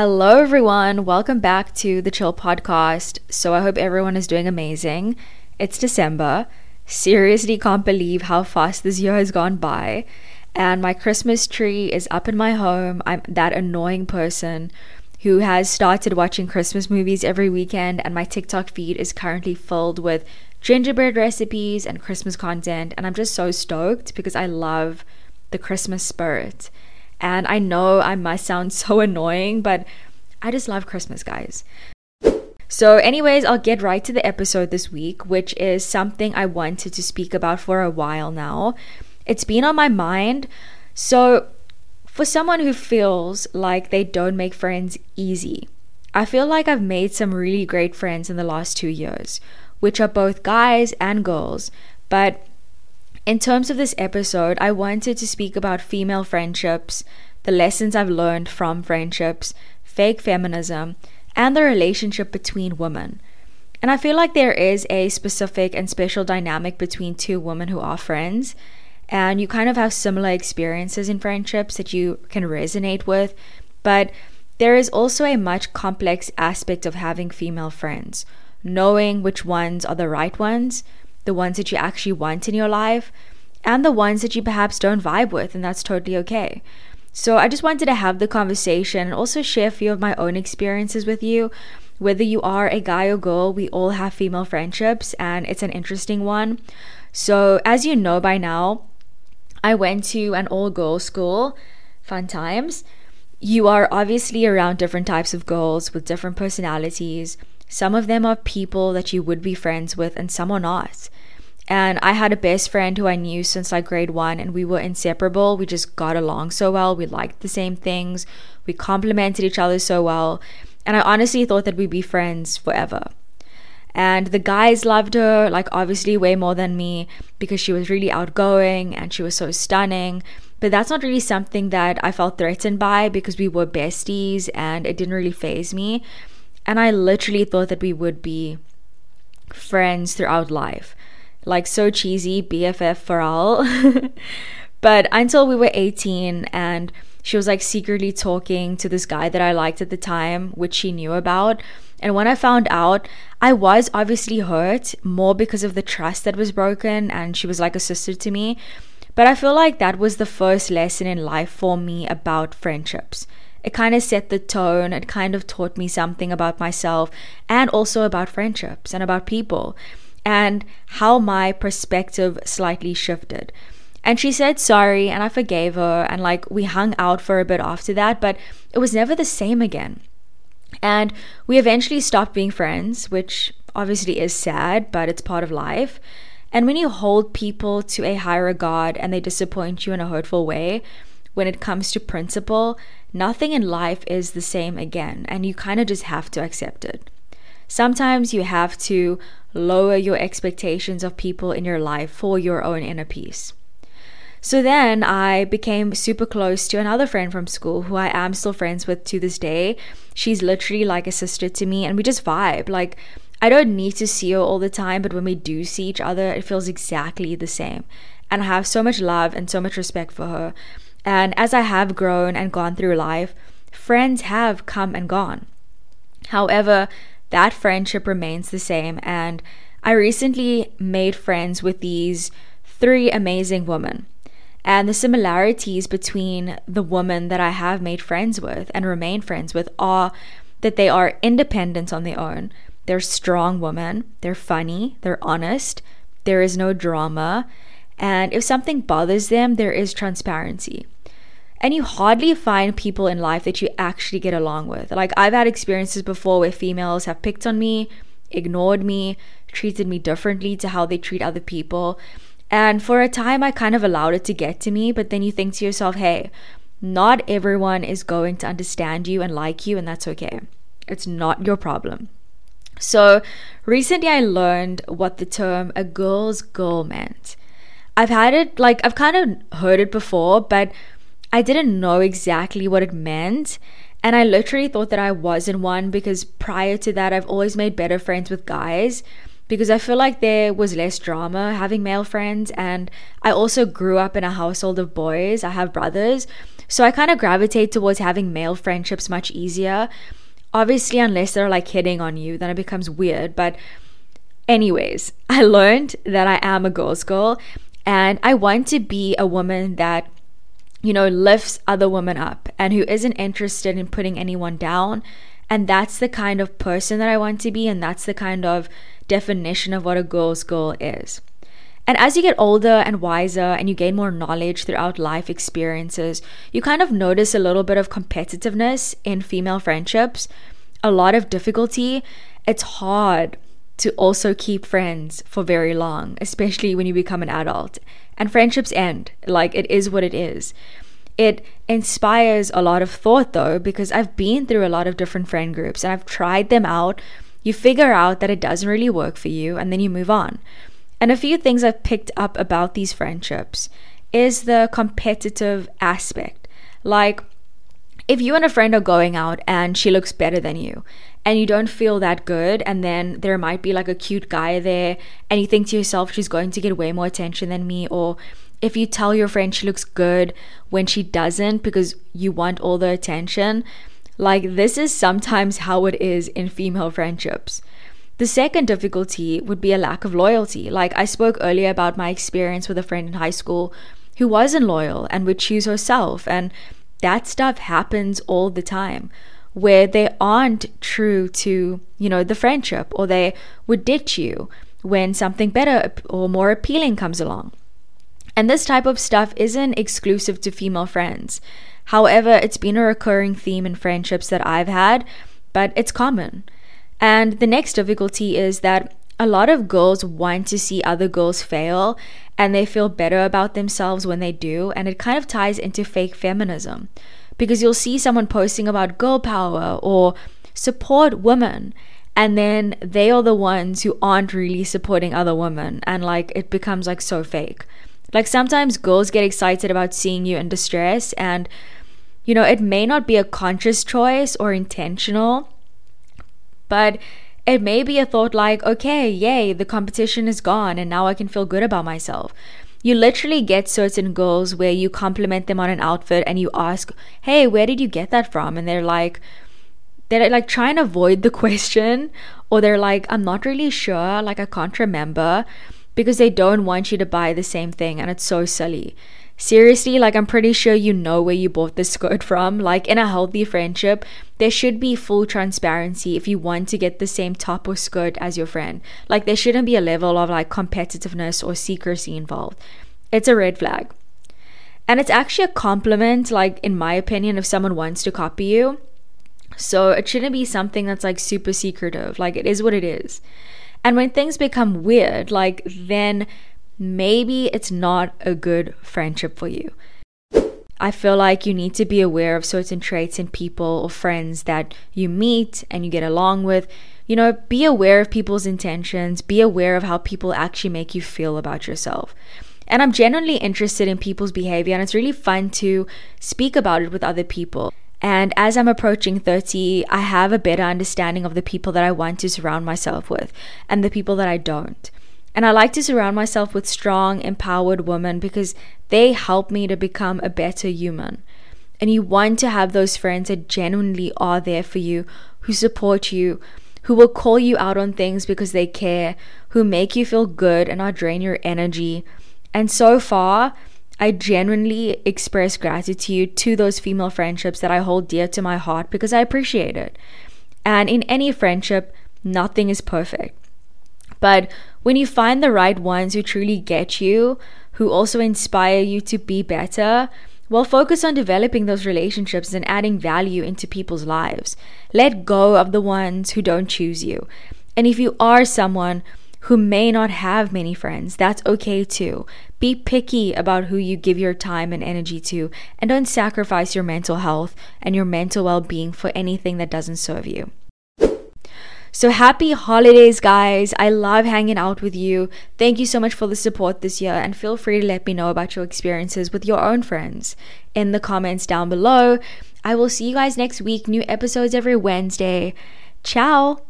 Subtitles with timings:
[0.00, 1.04] Hello, everyone.
[1.04, 3.18] Welcome back to the Chill Podcast.
[3.30, 5.16] So, I hope everyone is doing amazing.
[5.58, 6.46] It's December.
[6.86, 10.04] Seriously, can't believe how fast this year has gone by.
[10.54, 13.02] And my Christmas tree is up in my home.
[13.06, 14.70] I'm that annoying person
[15.22, 19.98] who has started watching Christmas movies every weekend, and my TikTok feed is currently filled
[19.98, 20.24] with
[20.60, 22.94] gingerbread recipes and Christmas content.
[22.96, 25.04] And I'm just so stoked because I love
[25.50, 26.70] the Christmas spirit.
[27.20, 29.86] And I know I must sound so annoying, but
[30.40, 31.64] I just love Christmas, guys.
[32.70, 36.92] So, anyways, I'll get right to the episode this week, which is something I wanted
[36.92, 38.74] to speak about for a while now.
[39.24, 40.46] It's been on my mind.
[40.94, 41.46] So,
[42.06, 45.68] for someone who feels like they don't make friends easy,
[46.12, 49.40] I feel like I've made some really great friends in the last two years,
[49.80, 51.70] which are both guys and girls.
[52.08, 52.46] But
[53.28, 57.04] in terms of this episode, I wanted to speak about female friendships,
[57.42, 59.52] the lessons I've learned from friendships,
[59.84, 60.96] fake feminism,
[61.36, 63.20] and the relationship between women.
[63.82, 67.80] And I feel like there is a specific and special dynamic between two women who
[67.80, 68.56] are friends,
[69.10, 73.34] and you kind of have similar experiences in friendships that you can resonate with,
[73.82, 74.10] but
[74.56, 78.24] there is also a much complex aspect of having female friends,
[78.64, 80.82] knowing which ones are the right ones
[81.28, 83.12] the ones that you actually want in your life,
[83.64, 86.62] and the ones that you perhaps don't vibe with, and that's totally okay.
[87.12, 90.14] So I just wanted to have the conversation and also share a few of my
[90.14, 91.50] own experiences with you.
[91.98, 95.72] Whether you are a guy or girl, we all have female friendships, and it's an
[95.72, 96.60] interesting one.
[97.12, 98.82] So, as you know by now,
[99.64, 101.56] I went to an all girls school,
[102.00, 102.84] fun times.
[103.40, 107.36] You are obviously around different types of girls with different personalities.
[107.68, 111.08] Some of them are people that you would be friends with, and some are not.
[111.70, 114.64] And I had a best friend who I knew since like grade one, and we
[114.64, 115.58] were inseparable.
[115.58, 116.96] We just got along so well.
[116.96, 118.26] We liked the same things.
[118.64, 120.40] We complimented each other so well.
[120.86, 123.02] And I honestly thought that we'd be friends forever.
[123.94, 127.06] And the guys loved her, like obviously way more than me,
[127.38, 130.22] because she was really outgoing and she was so stunning.
[130.60, 134.86] But that's not really something that I felt threatened by because we were besties and
[134.86, 136.02] it didn't really phase me.
[136.64, 138.58] And I literally thought that we would be
[139.52, 140.96] friends throughout life.
[141.48, 143.64] Like so cheesy, BFF for all.
[144.80, 146.92] but until we were 18 and
[147.22, 150.74] she was like secretly talking to this guy that I liked at the time, which
[150.74, 151.62] she knew about.
[152.00, 153.08] And when I found out,
[153.40, 157.58] I was obviously hurt more because of the trust that was broken, and she was
[157.58, 158.56] like a sister to me.
[159.14, 163.26] But I feel like that was the first lesson in life for me about friendships
[163.64, 164.92] it kind of set the tone.
[164.92, 167.10] It kind of taught me something about myself
[167.48, 169.76] and also about friendships and about people
[170.28, 170.62] and
[171.00, 173.50] how my perspective slightly shifted.
[174.04, 177.46] And she said sorry and I forgave her and like we hung out for a
[177.46, 178.36] bit after that, but
[178.74, 180.00] it was never the same again.
[180.82, 181.14] And
[181.46, 185.98] we eventually stopped being friends, which obviously is sad, but it's part of life.
[186.52, 190.08] And when you hold people to a high regard and they disappoint you in a
[190.08, 190.82] hurtful way,
[191.32, 192.78] when it comes to principle,
[193.14, 196.84] nothing in life is the same again, and you kind of just have to accept
[196.84, 197.08] it.
[197.68, 199.18] Sometimes you have to
[199.54, 203.52] lower your expectations of people in your life for your own inner peace.
[204.40, 208.52] So then I became super close to another friend from school who I am still
[208.52, 209.76] friends with to this day.
[210.14, 212.68] She's literally like a sister to me, and we just vibe.
[212.68, 212.96] Like,
[213.42, 216.00] I don't need to see her all the time, but when we do see each
[216.00, 217.84] other, it feels exactly the same.
[218.30, 220.54] And I have so much love and so much respect for her.
[221.04, 223.34] And as I have grown and gone through life,
[223.72, 225.46] friends have come and gone.
[226.28, 226.88] However,
[227.30, 228.98] that friendship remains the same.
[229.02, 229.42] And
[229.82, 232.30] I recently made friends with these
[232.64, 234.06] three amazing women.
[234.64, 239.54] And the similarities between the women that I have made friends with and remain friends
[239.54, 240.12] with are
[240.60, 242.52] that they are independent on their own.
[242.86, 245.82] They're strong women, they're funny, they're honest,
[246.24, 247.46] there is no drama,
[247.98, 250.86] and if something bothers them, there is transparency.
[251.60, 254.92] And you hardly find people in life that you actually get along with.
[254.92, 257.88] Like, I've had experiences before where females have picked on me,
[258.30, 259.16] ignored me,
[259.50, 261.98] treated me differently to how they treat other people.
[262.50, 265.22] And for a time, I kind of allowed it to get to me, but then
[265.22, 266.30] you think to yourself, hey,
[266.80, 270.40] not everyone is going to understand you and like you, and that's okay.
[270.86, 272.08] It's not your problem.
[272.78, 273.20] So,
[273.66, 277.36] recently I learned what the term a girl's girl meant.
[277.96, 280.70] I've had it, like, I've kind of heard it before, but
[281.32, 283.58] I didn't know exactly what it meant.
[284.02, 287.76] And I literally thought that I wasn't one because prior to that, I've always made
[287.76, 289.02] better friends with guys.
[289.48, 292.52] because I feel like there was less drama having male friends.
[292.54, 292.90] And
[293.22, 296.26] I also grew up in a household of boys, I have brothers.
[296.68, 299.88] So I kind of gravitate towards having male friendships much easier.
[300.52, 303.34] Obviously, unless they're like hitting on you, then it becomes weird.
[303.34, 303.56] But,
[304.46, 307.40] anyways, I learned that I am a girl's girl
[307.86, 310.10] and I want to be a woman that,
[310.82, 315.02] you know, lifts other women up and who isn't interested in putting anyone down.
[315.50, 317.66] And that's the kind of person that I want to be.
[317.68, 318.68] And that's the kind of
[319.08, 321.20] definition of what a girl's girl is.
[321.86, 326.20] And as you get older and wiser and you gain more knowledge throughout life experiences,
[326.52, 330.28] you kind of notice a little bit of competitiveness in female friendships,
[330.84, 332.04] a lot of difficulty.
[332.46, 333.38] It's hard
[333.78, 337.78] to also keep friends for very long, especially when you become an adult.
[338.18, 339.12] And friendships end.
[339.26, 340.52] Like it is what it is.
[341.16, 345.28] It inspires a lot of thought though, because I've been through a lot of different
[345.28, 347.00] friend groups and I've tried them out.
[347.42, 350.38] You figure out that it doesn't really work for you and then you move on.
[351.00, 353.70] And a few things I've picked up about these friendships
[354.12, 356.48] is the competitive aspect.
[356.82, 357.22] Like,
[358.08, 360.84] if you and a friend are going out and she looks better than you
[361.24, 364.58] and you don't feel that good and then there might be like a cute guy
[364.58, 364.96] there
[365.28, 368.16] and you think to yourself she's going to get way more attention than me or
[368.60, 370.32] if you tell your friend she looks good
[370.70, 373.64] when she doesn't because you want all the attention
[374.18, 377.62] like this is sometimes how it is in female friendships.
[378.18, 380.70] The second difficulty would be a lack of loyalty.
[380.70, 383.72] Like i spoke earlier about my experience with a friend in high school
[384.18, 386.52] who wasn't loyal and would choose herself and
[387.00, 389.08] that stuff happens all the time
[389.60, 393.34] where they aren't true to, you know, the friendship or they
[393.66, 394.48] would ditch you
[394.82, 397.52] when something better or more appealing comes along.
[398.36, 401.40] And this type of stuff isn't exclusive to female friends.
[401.86, 405.04] However, it's been a recurring theme in friendships that I've had,
[405.52, 406.44] but it's common.
[407.00, 411.42] And the next difficulty is that a lot of girls want to see other girls
[411.42, 411.98] fail
[412.36, 414.70] and they feel better about themselves when they do.
[414.76, 416.88] And it kind of ties into fake feminism
[417.38, 420.14] because you'll see someone posting about girl power or
[420.52, 421.72] support women.
[422.14, 425.80] And then they are the ones who aren't really supporting other women.
[425.84, 427.64] And like it becomes like so fake.
[428.12, 431.12] Like sometimes girls get excited about seeing you in distress.
[431.12, 431.48] And,
[432.24, 435.48] you know, it may not be a conscious choice or intentional,
[436.68, 436.98] but
[437.46, 441.14] it may be a thought like, okay, yay, the competition is gone and now I
[441.14, 442.34] can feel good about myself.
[442.82, 446.92] You literally get certain girls where you compliment them on an outfit and you ask,
[447.22, 448.56] hey, where did you get that from?
[448.56, 449.20] And they're like,
[450.08, 452.10] they're like trying to avoid the question
[452.50, 455.44] or they're like, I'm not really sure, like I can't remember.
[455.94, 458.94] Because they don't want you to buy the same thing and it's so silly
[459.38, 462.58] seriously, like I'm pretty sure you know where you bought this skirt from.
[462.58, 464.04] Like in a healthy friendship,
[464.36, 468.18] there should be full transparency if you want to get the same top or skirt
[468.18, 468.82] as your friend.
[469.08, 472.58] Like there shouldn't be a level of like competitiveness or secrecy involved.
[473.10, 473.90] It's a red flag.
[474.86, 478.78] And it's actually a compliment, like in my opinion, if someone wants to copy you.
[479.56, 482.18] So it shouldn't be something that's like super secretive.
[482.18, 483.20] Like it is what it is.
[483.84, 486.26] And when things become weird, like then
[486.78, 489.72] maybe it's not a good friendship for you.
[490.80, 494.44] I feel like you need to be aware of certain traits in people or friends
[494.44, 496.68] that you meet and you get along with.
[497.06, 501.02] You know, be aware of people's intentions, be aware of how people actually make you
[501.02, 502.14] feel about yourself.
[502.68, 505.86] And I'm genuinely interested in people's behavior, and it's really fun to
[506.20, 507.72] speak about it with other people.
[508.00, 511.90] And as I'm approaching 30, I have a better understanding of the people that I
[511.90, 513.32] want to surround myself with
[513.68, 514.90] and the people that I don't.
[515.34, 518.54] And I like to surround myself with strong, empowered women because
[518.88, 521.22] they help me to become a better human.
[521.80, 525.04] And you want to have those friends that genuinely are there for you,
[525.40, 526.40] who support you,
[526.82, 529.14] who will call you out on things because they care,
[529.50, 532.04] who make you feel good and not drain your energy.
[532.52, 533.54] And so far,
[534.00, 538.90] I genuinely express gratitude to those female friendships that I hold dear to my heart
[538.90, 539.98] because I appreciate it.
[540.64, 541.94] And in any friendship,
[542.24, 543.38] nothing is perfect.
[544.20, 544.50] But
[544.88, 547.38] when you find the right ones who truly get you,
[547.72, 550.08] who also inspire you to be better,
[550.48, 554.56] well, focus on developing those relationships and adding value into people's lives.
[554.94, 557.28] Let go of the ones who don't choose you.
[557.76, 559.02] And if you are someone
[559.40, 562.24] who may not have many friends, that's okay too.
[562.58, 566.82] Be picky about who you give your time and energy to, and don't sacrifice your
[566.82, 570.50] mental health and your mental well being for anything that doesn't serve you.
[571.98, 573.74] So happy holidays, guys.
[573.76, 575.28] I love hanging out with you.
[575.56, 578.14] Thank you so much for the support this year, and feel free to let me
[578.14, 580.36] know about your experiences with your own friends
[580.76, 582.20] in the comments down below.
[582.62, 583.88] I will see you guys next week.
[583.88, 585.54] New episodes every Wednesday.
[586.04, 586.67] Ciao.